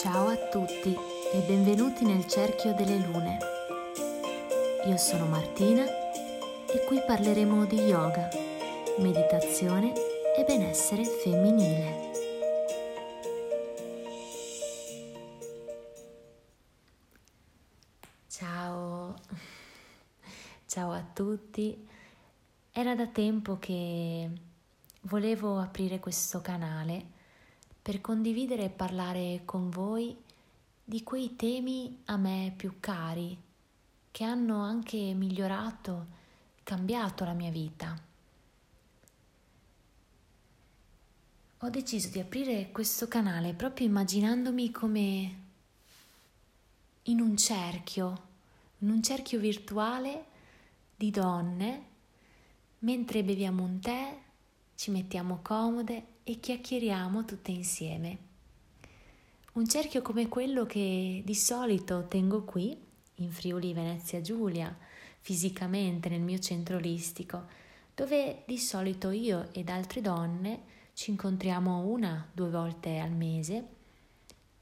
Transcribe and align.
Ciao 0.00 0.28
a 0.28 0.36
tutti 0.36 0.96
e 1.32 1.40
benvenuti 1.40 2.04
nel 2.04 2.24
Cerchio 2.28 2.72
delle 2.72 2.98
Lune. 2.98 3.38
Io 4.86 4.96
sono 4.96 5.26
Martina 5.26 5.82
e 5.84 6.84
qui 6.86 7.02
parleremo 7.04 7.64
di 7.64 7.80
yoga, 7.80 8.28
meditazione 8.98 9.92
e 10.36 10.44
benessere 10.44 11.04
femminile. 11.04 12.12
Ciao, 18.28 19.16
ciao 20.66 20.92
a 20.92 21.04
tutti. 21.12 21.88
Era 22.70 22.94
da 22.94 23.08
tempo 23.08 23.58
che 23.58 24.30
volevo 25.00 25.58
aprire 25.58 25.98
questo 25.98 26.40
canale 26.40 27.17
per 27.88 28.02
condividere 28.02 28.64
e 28.64 28.68
parlare 28.68 29.40
con 29.46 29.70
voi 29.70 30.14
di 30.84 31.02
quei 31.02 31.36
temi 31.36 32.02
a 32.04 32.18
me 32.18 32.52
più 32.54 32.74
cari, 32.80 33.34
che 34.10 34.24
hanno 34.24 34.60
anche 34.60 35.14
migliorato, 35.14 36.06
cambiato 36.64 37.24
la 37.24 37.32
mia 37.32 37.50
vita. 37.50 37.98
Ho 41.60 41.70
deciso 41.70 42.10
di 42.10 42.18
aprire 42.18 42.70
questo 42.72 43.08
canale 43.08 43.54
proprio 43.54 43.86
immaginandomi 43.86 44.70
come 44.70 45.36
in 47.04 47.20
un 47.22 47.38
cerchio, 47.38 48.22
in 48.80 48.90
un 48.90 49.02
cerchio 49.02 49.38
virtuale 49.38 50.26
di 50.94 51.10
donne, 51.10 51.84
mentre 52.80 53.24
beviamo 53.24 53.62
un 53.62 53.80
tè, 53.80 54.26
ci 54.78 54.92
mettiamo 54.92 55.40
comode 55.42 56.04
e 56.22 56.38
chiacchieriamo 56.38 57.24
tutte 57.24 57.50
insieme. 57.50 58.18
Un 59.54 59.66
cerchio 59.66 60.02
come 60.02 60.28
quello 60.28 60.66
che 60.66 61.20
di 61.24 61.34
solito 61.34 62.06
tengo 62.06 62.44
qui, 62.44 62.80
in 63.16 63.32
Friuli 63.32 63.72
Venezia 63.72 64.20
Giulia, 64.20 64.72
fisicamente 65.18 66.08
nel 66.08 66.20
mio 66.20 66.38
centro 66.38 66.76
olistico, 66.76 67.46
dove 67.92 68.44
di 68.46 68.56
solito 68.56 69.10
io 69.10 69.48
ed 69.50 69.68
altre 69.68 70.00
donne 70.00 70.60
ci 70.92 71.10
incontriamo 71.10 71.80
una, 71.80 72.28
due 72.32 72.48
volte 72.48 73.00
al 73.00 73.10
mese 73.10 73.66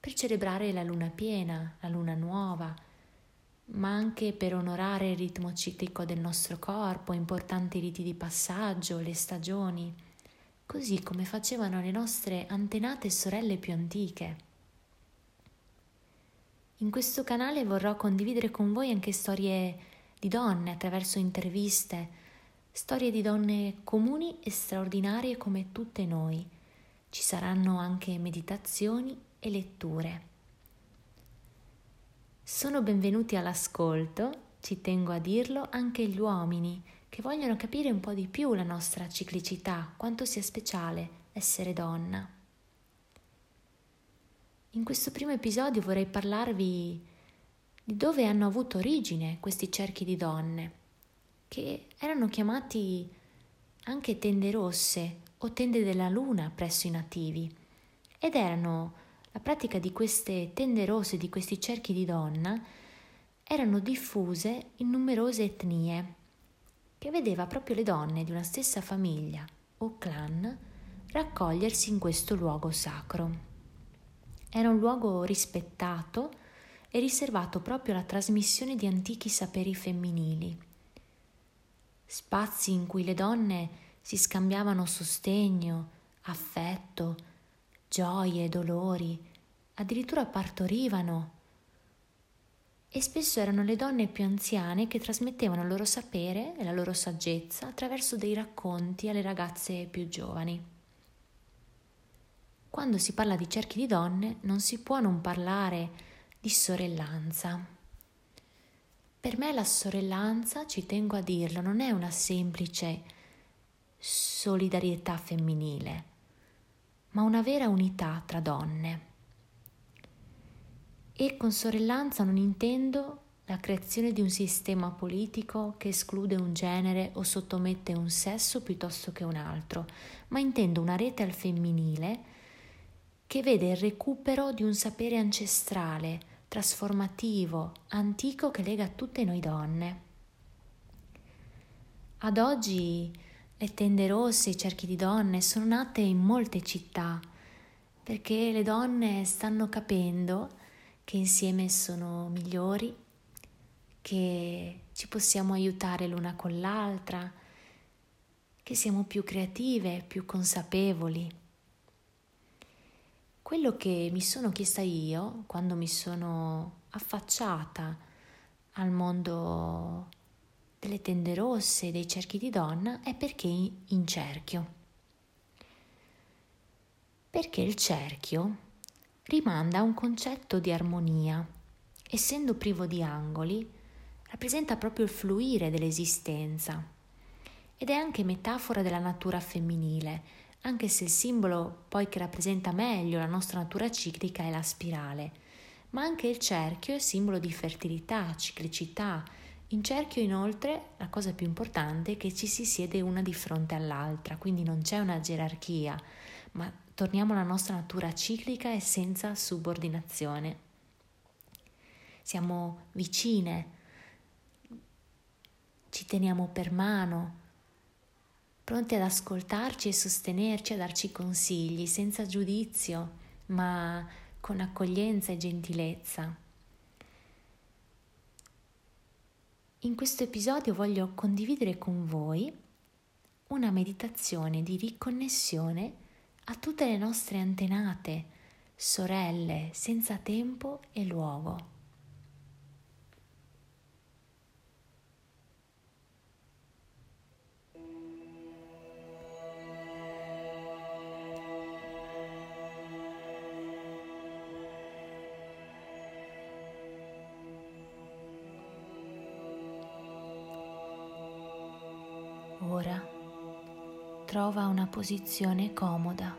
per 0.00 0.14
celebrare 0.14 0.72
la 0.72 0.82
luna 0.82 1.10
piena, 1.14 1.76
la 1.80 1.88
luna 1.88 2.14
nuova, 2.14 2.74
ma 3.66 3.90
anche 3.90 4.32
per 4.32 4.54
onorare 4.54 5.10
il 5.10 5.18
ritmo 5.18 5.52
ciclico 5.52 6.06
del 6.06 6.20
nostro 6.20 6.58
corpo, 6.58 7.12
importanti 7.12 7.80
riti 7.80 8.02
di 8.02 8.14
passaggio, 8.14 8.98
le 8.98 9.12
stagioni 9.12 10.04
così 10.66 11.00
come 11.00 11.24
facevano 11.24 11.80
le 11.80 11.92
nostre 11.92 12.46
antenate 12.48 13.08
sorelle 13.08 13.56
più 13.56 13.72
antiche. 13.72 14.44
In 16.78 16.90
questo 16.90 17.24
canale 17.24 17.64
vorrò 17.64 17.96
condividere 17.96 18.50
con 18.50 18.72
voi 18.72 18.90
anche 18.90 19.12
storie 19.12 19.78
di 20.18 20.28
donne 20.28 20.72
attraverso 20.72 21.18
interviste, 21.18 22.24
storie 22.72 23.10
di 23.10 23.22
donne 23.22 23.76
comuni 23.84 24.40
e 24.40 24.50
straordinarie 24.50 25.36
come 25.38 25.72
tutte 25.72 26.04
noi. 26.04 26.46
Ci 27.08 27.22
saranno 27.22 27.78
anche 27.78 28.18
meditazioni 28.18 29.18
e 29.38 29.48
letture. 29.48 30.22
Sono 32.42 32.82
benvenuti 32.82 33.36
all'ascolto, 33.36 34.32
ci 34.60 34.80
tengo 34.80 35.12
a 35.12 35.18
dirlo, 35.18 35.68
anche 35.70 36.06
gli 36.06 36.18
uomini 36.18 36.82
che 37.08 37.22
vogliono 37.22 37.56
capire 37.56 37.90
un 37.90 38.00
po' 38.00 38.12
di 38.12 38.26
più 38.26 38.54
la 38.54 38.62
nostra 38.62 39.08
ciclicità, 39.08 39.92
quanto 39.96 40.24
sia 40.24 40.42
speciale 40.42 41.24
essere 41.32 41.72
donna. 41.72 42.28
In 44.70 44.84
questo 44.84 45.10
primo 45.10 45.32
episodio 45.32 45.80
vorrei 45.80 46.06
parlarvi 46.06 47.04
di 47.82 47.96
dove 47.96 48.26
hanno 48.26 48.46
avuto 48.46 48.78
origine 48.78 49.38
questi 49.40 49.70
cerchi 49.70 50.04
di 50.04 50.16
donne, 50.16 50.72
che 51.48 51.86
erano 51.98 52.28
chiamati 52.28 53.08
anche 53.84 54.18
tende 54.18 54.50
rosse 54.50 55.20
o 55.38 55.52
tende 55.52 55.84
della 55.84 56.08
luna 56.08 56.52
presso 56.54 56.86
i 56.86 56.90
nativi, 56.90 57.50
ed 58.18 58.34
erano 58.34 58.94
la 59.32 59.40
pratica 59.40 59.78
di 59.78 59.92
queste 59.92 60.50
tende 60.52 60.84
rosse, 60.84 61.16
di 61.16 61.28
questi 61.28 61.60
cerchi 61.60 61.92
di 61.92 62.04
donna, 62.04 62.62
erano 63.42 63.78
diffuse 63.78 64.70
in 64.76 64.90
numerose 64.90 65.44
etnie 65.44 66.14
che 66.98 67.10
vedeva 67.10 67.46
proprio 67.46 67.76
le 67.76 67.82
donne 67.82 68.24
di 68.24 68.30
una 68.30 68.42
stessa 68.42 68.80
famiglia 68.80 69.44
o 69.78 69.98
clan 69.98 70.58
raccogliersi 71.12 71.90
in 71.90 71.98
questo 71.98 72.34
luogo 72.34 72.70
sacro. 72.70 73.44
Era 74.50 74.68
un 74.68 74.78
luogo 74.78 75.22
rispettato 75.24 76.30
e 76.88 76.98
riservato 76.98 77.60
proprio 77.60 77.94
alla 77.94 78.04
trasmissione 78.04 78.76
di 78.76 78.86
antichi 78.86 79.28
saperi 79.28 79.74
femminili, 79.74 80.56
spazi 82.06 82.72
in 82.72 82.86
cui 82.86 83.04
le 83.04 83.14
donne 83.14 83.70
si 84.00 84.16
scambiavano 84.16 84.86
sostegno, 84.86 85.90
affetto, 86.22 87.16
gioie, 87.88 88.48
dolori, 88.48 89.18
addirittura 89.74 90.24
partorivano 90.24 91.32
e 92.88 93.00
spesso 93.00 93.40
erano 93.40 93.62
le 93.62 93.76
donne 93.76 94.06
più 94.06 94.24
anziane 94.24 94.86
che 94.86 94.98
trasmettevano 94.98 95.62
il 95.62 95.68
loro 95.68 95.84
sapere 95.84 96.56
e 96.56 96.64
la 96.64 96.72
loro 96.72 96.92
saggezza 96.92 97.66
attraverso 97.66 98.16
dei 98.16 98.34
racconti 98.34 99.08
alle 99.08 99.22
ragazze 99.22 99.86
più 99.90 100.08
giovani. 100.08 100.74
Quando 102.70 102.98
si 102.98 103.12
parla 103.14 103.36
di 103.36 103.48
cerchi 103.48 103.78
di 103.78 103.86
donne 103.86 104.36
non 104.42 104.60
si 104.60 104.80
può 104.80 105.00
non 105.00 105.20
parlare 105.20 105.90
di 106.40 106.50
sorellanza. 106.50 107.74
Per 109.18 109.38
me 109.38 109.52
la 109.52 109.64
sorellanza, 109.64 110.66
ci 110.66 110.86
tengo 110.86 111.16
a 111.16 111.20
dirlo, 111.20 111.60
non 111.60 111.80
è 111.80 111.90
una 111.90 112.10
semplice 112.10 113.02
solidarietà 113.98 115.16
femminile, 115.16 116.04
ma 117.10 117.22
una 117.22 117.42
vera 117.42 117.68
unità 117.68 118.22
tra 118.24 118.40
donne. 118.40 119.14
E 121.18 121.38
con 121.38 121.50
sorellanza 121.50 122.24
non 122.24 122.36
intendo 122.36 123.20
la 123.46 123.58
creazione 123.58 124.12
di 124.12 124.20
un 124.20 124.28
sistema 124.28 124.90
politico 124.90 125.74
che 125.78 125.88
esclude 125.88 126.34
un 126.34 126.52
genere 126.52 127.10
o 127.14 127.22
sottomette 127.22 127.94
un 127.94 128.10
sesso 128.10 128.60
piuttosto 128.60 129.12
che 129.12 129.24
un 129.24 129.36
altro, 129.36 129.86
ma 130.28 130.40
intendo 130.40 130.82
una 130.82 130.94
rete 130.94 131.22
al 131.22 131.32
femminile 131.32 132.34
che 133.26 133.40
vede 133.40 133.70
il 133.70 133.76
recupero 133.76 134.52
di 134.52 134.62
un 134.62 134.74
sapere 134.74 135.16
ancestrale, 135.16 136.20
trasformativo, 136.48 137.72
antico 137.88 138.50
che 138.50 138.62
lega 138.62 138.86
tutte 138.88 139.24
noi 139.24 139.40
donne. 139.40 140.00
Ad 142.18 142.36
oggi 142.36 143.10
le 143.56 143.72
tende 143.72 144.06
rosse, 144.06 144.50
i 144.50 144.56
cerchi 144.58 144.86
di 144.86 144.96
donne 144.96 145.40
sono 145.40 145.64
nate 145.64 146.02
in 146.02 146.18
molte 146.18 146.60
città 146.60 147.18
perché 148.02 148.52
le 148.52 148.62
donne 148.62 149.24
stanno 149.24 149.70
capendo 149.70 150.64
che 151.06 151.16
insieme 151.16 151.68
sono 151.68 152.26
migliori, 152.30 152.92
che 154.02 154.80
ci 154.92 155.06
possiamo 155.06 155.52
aiutare 155.52 156.08
l'una 156.08 156.34
con 156.34 156.58
l'altra, 156.58 157.32
che 158.60 158.74
siamo 158.74 159.04
più 159.04 159.22
creative, 159.22 160.02
più 160.04 160.24
consapevoli. 160.24 161.30
Quello 163.40 163.76
che 163.76 164.08
mi 164.10 164.20
sono 164.20 164.50
chiesta 164.50 164.80
io 164.80 165.44
quando 165.46 165.76
mi 165.76 165.86
sono 165.86 166.80
affacciata 166.90 167.96
al 168.72 168.90
mondo 168.90 170.08
delle 170.80 171.00
tende 171.02 171.36
rosse, 171.36 171.92
dei 171.92 172.08
cerchi 172.08 172.38
di 172.38 172.50
donna, 172.50 173.00
è 173.04 173.14
perché 173.14 173.46
in 173.46 174.06
cerchio. 174.08 174.74
Perché 177.30 177.60
il 177.60 177.76
cerchio 177.76 178.64
rimanda 179.28 179.78
a 179.78 179.82
un 179.82 179.92
concetto 179.92 180.60
di 180.60 180.70
armonia. 180.70 181.44
Essendo 182.08 182.54
privo 182.54 182.86
di 182.86 183.02
angoli, 183.02 183.68
rappresenta 184.30 184.76
proprio 184.76 185.04
il 185.04 185.10
fluire 185.10 185.68
dell'esistenza 185.68 186.80
ed 187.76 187.90
è 187.90 187.92
anche 187.92 188.22
metafora 188.22 188.82
della 188.82 189.00
natura 189.00 189.40
femminile, 189.40 190.22
anche 190.60 190.86
se 190.86 191.04
il 191.04 191.10
simbolo 191.10 191.86
poi 191.88 192.08
che 192.08 192.20
rappresenta 192.20 192.70
meglio 192.70 193.18
la 193.18 193.26
nostra 193.26 193.58
natura 193.58 193.90
ciclica 193.90 194.44
è 194.44 194.50
la 194.50 194.62
spirale, 194.62 195.32
ma 195.90 196.02
anche 196.02 196.28
il 196.28 196.38
cerchio 196.38 196.94
è 196.94 197.00
simbolo 197.00 197.40
di 197.40 197.50
fertilità, 197.50 198.32
ciclicità. 198.36 199.24
In 199.70 199.82
cerchio 199.82 200.22
inoltre 200.22 200.90
la 200.98 201.08
cosa 201.08 201.32
più 201.32 201.46
importante 201.46 202.12
è 202.12 202.16
che 202.16 202.32
ci 202.32 202.46
si 202.46 202.64
siede 202.64 203.00
una 203.00 203.22
di 203.22 203.34
fronte 203.34 203.74
all'altra, 203.74 204.36
quindi 204.36 204.62
non 204.62 204.82
c'è 204.82 205.00
una 205.00 205.18
gerarchia, 205.18 206.00
ma 206.52 206.84
torniamo 206.96 207.34
alla 207.34 207.42
nostra 207.42 207.74
natura 207.74 208.14
ciclica 208.14 208.72
e 208.72 208.80
senza 208.80 209.34
subordinazione. 209.34 210.64
Siamo 212.22 212.86
vicine, 212.92 213.66
ci 215.90 216.06
teniamo 216.06 216.48
per 216.48 216.72
mano, 216.72 217.34
pronti 218.64 218.94
ad 218.94 219.02
ascoltarci 219.02 219.88
e 219.88 219.92
sostenerci, 219.92 220.72
a 220.72 220.78
darci 220.78 221.12
consigli 221.12 221.84
senza 221.84 222.24
giudizio, 222.24 223.12
ma 223.46 224.08
con 224.40 224.60
accoglienza 224.60 225.32
e 225.32 225.36
gentilezza. 225.36 226.34
In 229.80 229.94
questo 229.94 230.22
episodio 230.22 230.72
voglio 230.72 231.12
condividere 231.14 231.76
con 231.76 232.06
voi 232.06 232.50
una 233.48 233.70
meditazione 233.70 234.62
di 234.62 234.78
riconnessione 234.78 236.04
a 236.48 236.54
tutte 236.54 236.86
le 236.86 236.96
nostre 236.96 237.38
antenate, 237.38 238.24
sorelle, 238.76 239.70
senza 239.72 240.16
tempo 240.16 240.80
e 240.92 241.04
luogo. 241.04 241.75
Trova 264.36 264.66
una 264.66 264.86
posizione 264.86 265.72
comoda. 265.72 266.36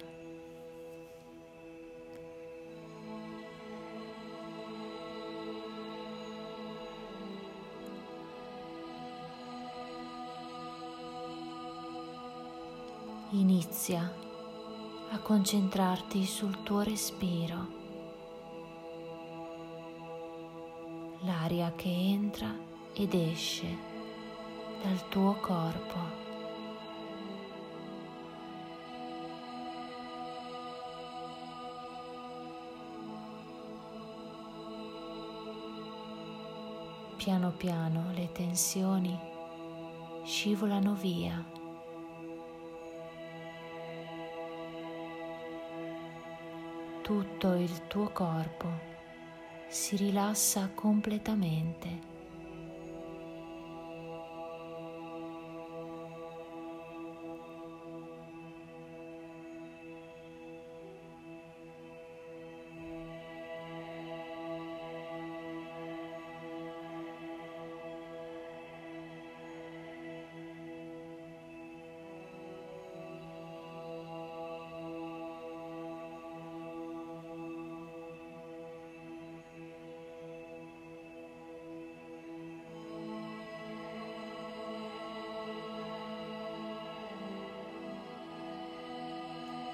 Inizia 13.31 14.13
a 15.09 15.17
concentrarti 15.17 16.23
sul 16.23 16.61
tuo 16.61 16.81
respiro, 16.81 17.67
l'aria 21.21 21.73
che 21.75 21.89
entra 21.89 22.55
ed 22.93 23.15
esce 23.15 23.75
dal 24.83 25.09
tuo 25.09 25.33
corpo. 25.41 26.26
Piano 37.17 37.51
piano 37.51 38.11
le 38.13 38.31
tensioni 38.31 39.19
scivolano 40.23 40.93
via. 40.93 41.43
Tutto 47.01 47.53
il 47.53 47.87
tuo 47.87 48.11
corpo 48.11 48.67
si 49.67 49.95
rilassa 49.95 50.69
completamente. 50.75 52.06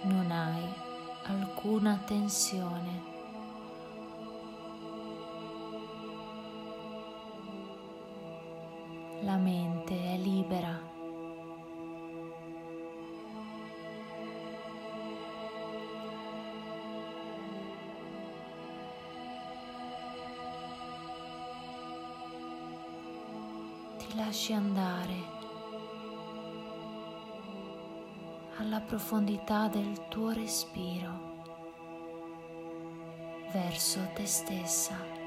Non 0.04 0.32
hai 0.32 0.68
alcuna 1.24 2.02
tensione. 2.06 3.12
La 9.22 9.38
mente 9.38 9.96
è 9.96 10.18
libera. 10.18 10.92
Ti 23.98 24.16
lasci 24.18 24.52
andare 24.52 25.33
alla 28.58 28.80
profondità 28.82 29.68
del 29.68 30.08
tuo 30.10 30.32
respiro 30.32 31.32
verso 33.52 34.00
te 34.14 34.26
stessa. 34.26 35.23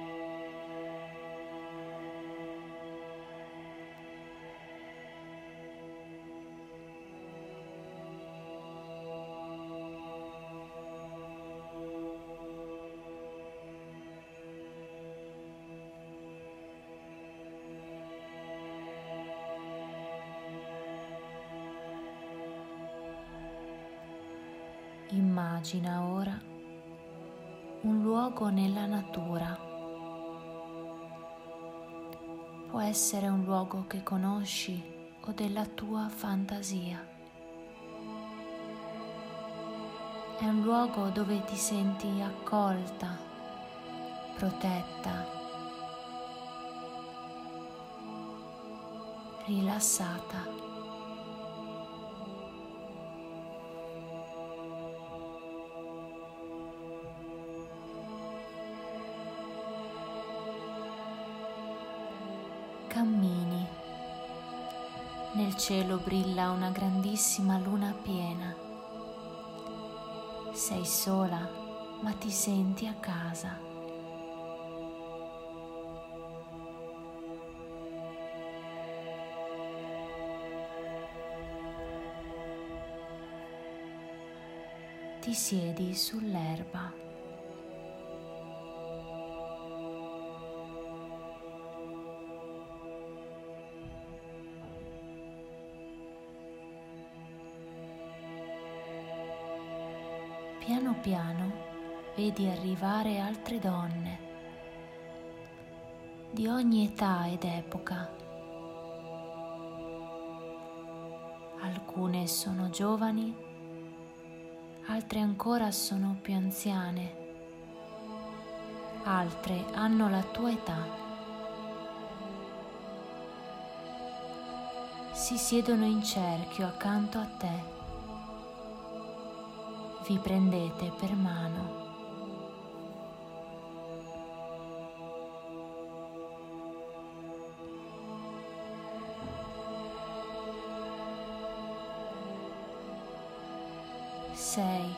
Immagina 25.11 26.03
ora 26.03 26.37
un 27.83 28.03
luogo 28.03 28.49
nella 28.49 28.87
natura. 28.87 29.57
Può 32.69 32.81
essere 32.81 33.29
un 33.29 33.45
luogo 33.45 33.85
che 33.87 34.03
conosci 34.03 34.83
o 35.25 35.31
della 35.31 35.65
tua 35.65 36.09
fantasia. 36.09 37.07
È 40.41 40.45
un 40.45 40.63
luogo 40.63 41.09
dove 41.11 41.45
ti 41.45 41.55
senti 41.55 42.21
accolta, 42.21 43.17
protetta, 44.35 45.25
rilassata. 49.47 50.66
Cammini. 63.07 63.65
Nel 65.35 65.55
cielo 65.57 65.99
brilla 65.99 66.51
una 66.51 66.71
grandissima 66.71 67.57
luna 67.59 67.95
piena. 68.03 68.55
Sei 70.53 70.85
sola, 70.85 71.49
ma 72.03 72.13
ti 72.13 72.31
senti 72.31 72.87
a 72.87 72.95
casa. 72.95 73.59
Ti 85.21 85.35
siedi 85.35 85.95
sull'erba. 85.95 87.06
Piano 100.67 100.95
piano 100.95 101.53
vedi 102.17 102.49
arrivare 102.49 103.21
altre 103.21 103.61
donne 103.61 104.19
di 106.33 106.49
ogni 106.49 106.87
età 106.87 107.29
ed 107.29 107.45
epoca. 107.45 108.11
Alcune 111.61 112.27
sono 112.27 112.69
giovani, 112.71 113.33
altre 114.89 115.21
ancora 115.21 115.71
sono 115.71 116.19
più 116.21 116.35
anziane, 116.35 117.15
altre 119.05 119.67
hanno 119.73 120.11
la 120.11 120.23
tua 120.25 120.51
età. 120.51 120.85
Si 125.13 125.39
siedono 125.39 125.85
in 125.85 126.03
cerchio 126.03 126.67
accanto 126.67 127.19
a 127.19 127.27
te 127.39 127.75
vi 130.07 130.19
prendete 130.19 130.93
per 130.97 131.15
mano. 131.17 131.85
Sei 144.33 144.95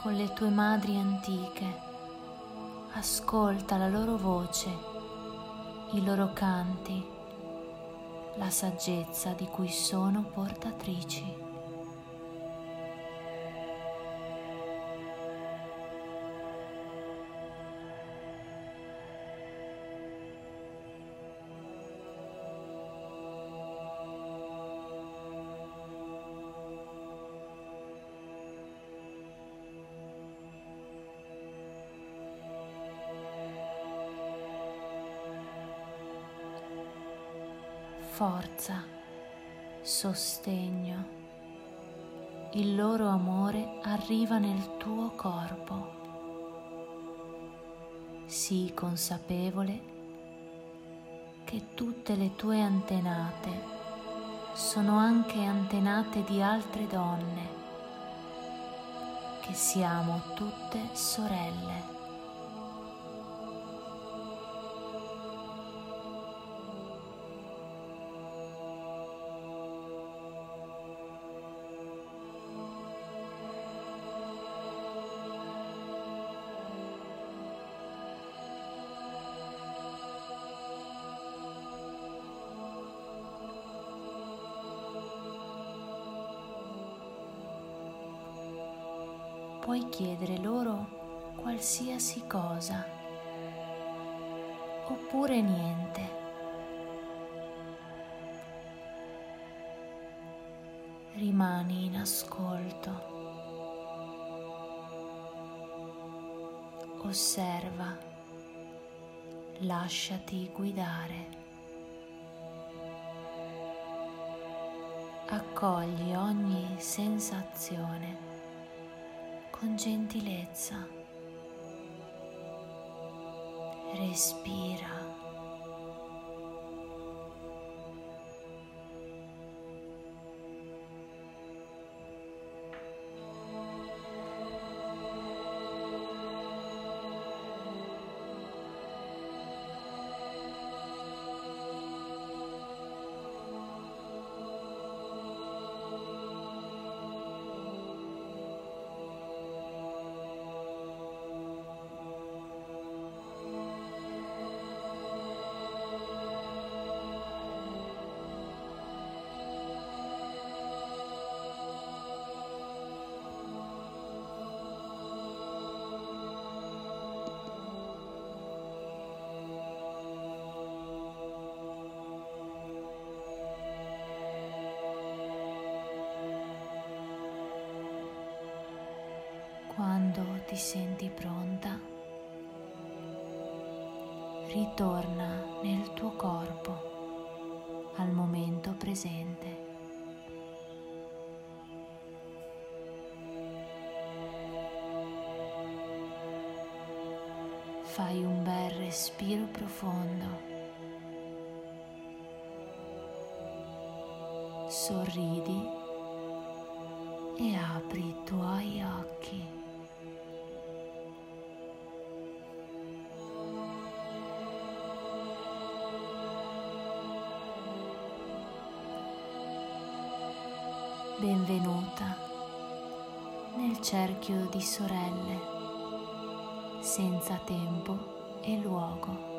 con 0.00 0.14
le 0.14 0.32
tue 0.32 0.50
madri 0.50 0.96
antiche, 0.96 1.80
ascolta 2.92 3.76
la 3.76 3.88
loro 3.88 4.16
voce, 4.16 4.68
i 5.92 6.04
loro 6.04 6.32
canti, 6.32 7.04
la 8.36 8.50
saggezza 8.50 9.32
di 9.32 9.46
cui 9.46 9.68
sono 9.68 10.22
portatrici. 10.22 11.43
Forza, 38.14 38.80
sostegno. 39.82 41.04
Il 42.52 42.76
loro 42.76 43.08
amore 43.08 43.80
arriva 43.82 44.38
nel 44.38 44.76
tuo 44.76 45.10
corpo. 45.16 45.90
Sii 48.26 48.72
consapevole 48.72 49.82
che 51.42 51.74
tutte 51.74 52.14
le 52.14 52.36
tue 52.36 52.60
antenate 52.60 53.50
sono 54.52 54.96
anche 54.96 55.42
antenate 55.42 56.22
di 56.22 56.40
altre 56.40 56.86
donne, 56.86 57.48
che 59.40 59.54
siamo 59.54 60.20
tutte 60.34 60.78
sorelle. 60.92 61.93
Puoi 89.64 89.88
chiedere 89.88 90.36
loro 90.36 91.32
qualsiasi 91.40 92.26
cosa 92.26 92.84
oppure 94.88 95.40
niente. 95.40 96.22
Rimani 101.14 101.86
in 101.86 101.96
ascolto. 101.96 103.12
Osserva. 106.98 107.96
Lasciati 109.60 110.50
guidare. 110.54 111.42
Accogli 115.26 116.12
ogni 116.14 116.74
sensazione 116.76 118.13
con 119.64 119.78
gentilezza. 119.78 120.86
Respira. 123.96 125.03
Ti 180.54 180.60
senti 180.60 181.10
pronta, 181.10 181.80
ritorna 184.46 185.58
nel 185.64 185.92
tuo 185.94 186.10
corpo 186.10 187.90
al 187.96 188.12
momento 188.12 188.72
presente. 188.78 189.62
Fai 197.82 198.22
un 198.22 198.44
bel 198.44 198.70
respiro 198.76 199.46
profondo. 199.46 200.52
Sorridi 204.68 205.68
e 207.38 207.56
apri 207.56 208.06
i 208.06 208.16
tuoi 208.22 208.84
occhi. 209.00 209.63
Benvenuta 221.44 222.16
nel 223.56 223.78
cerchio 223.82 224.48
di 224.50 224.62
sorelle, 224.62 225.38
senza 226.80 227.38
tempo 227.44 228.40
e 228.42 228.56
luogo. 228.56 229.33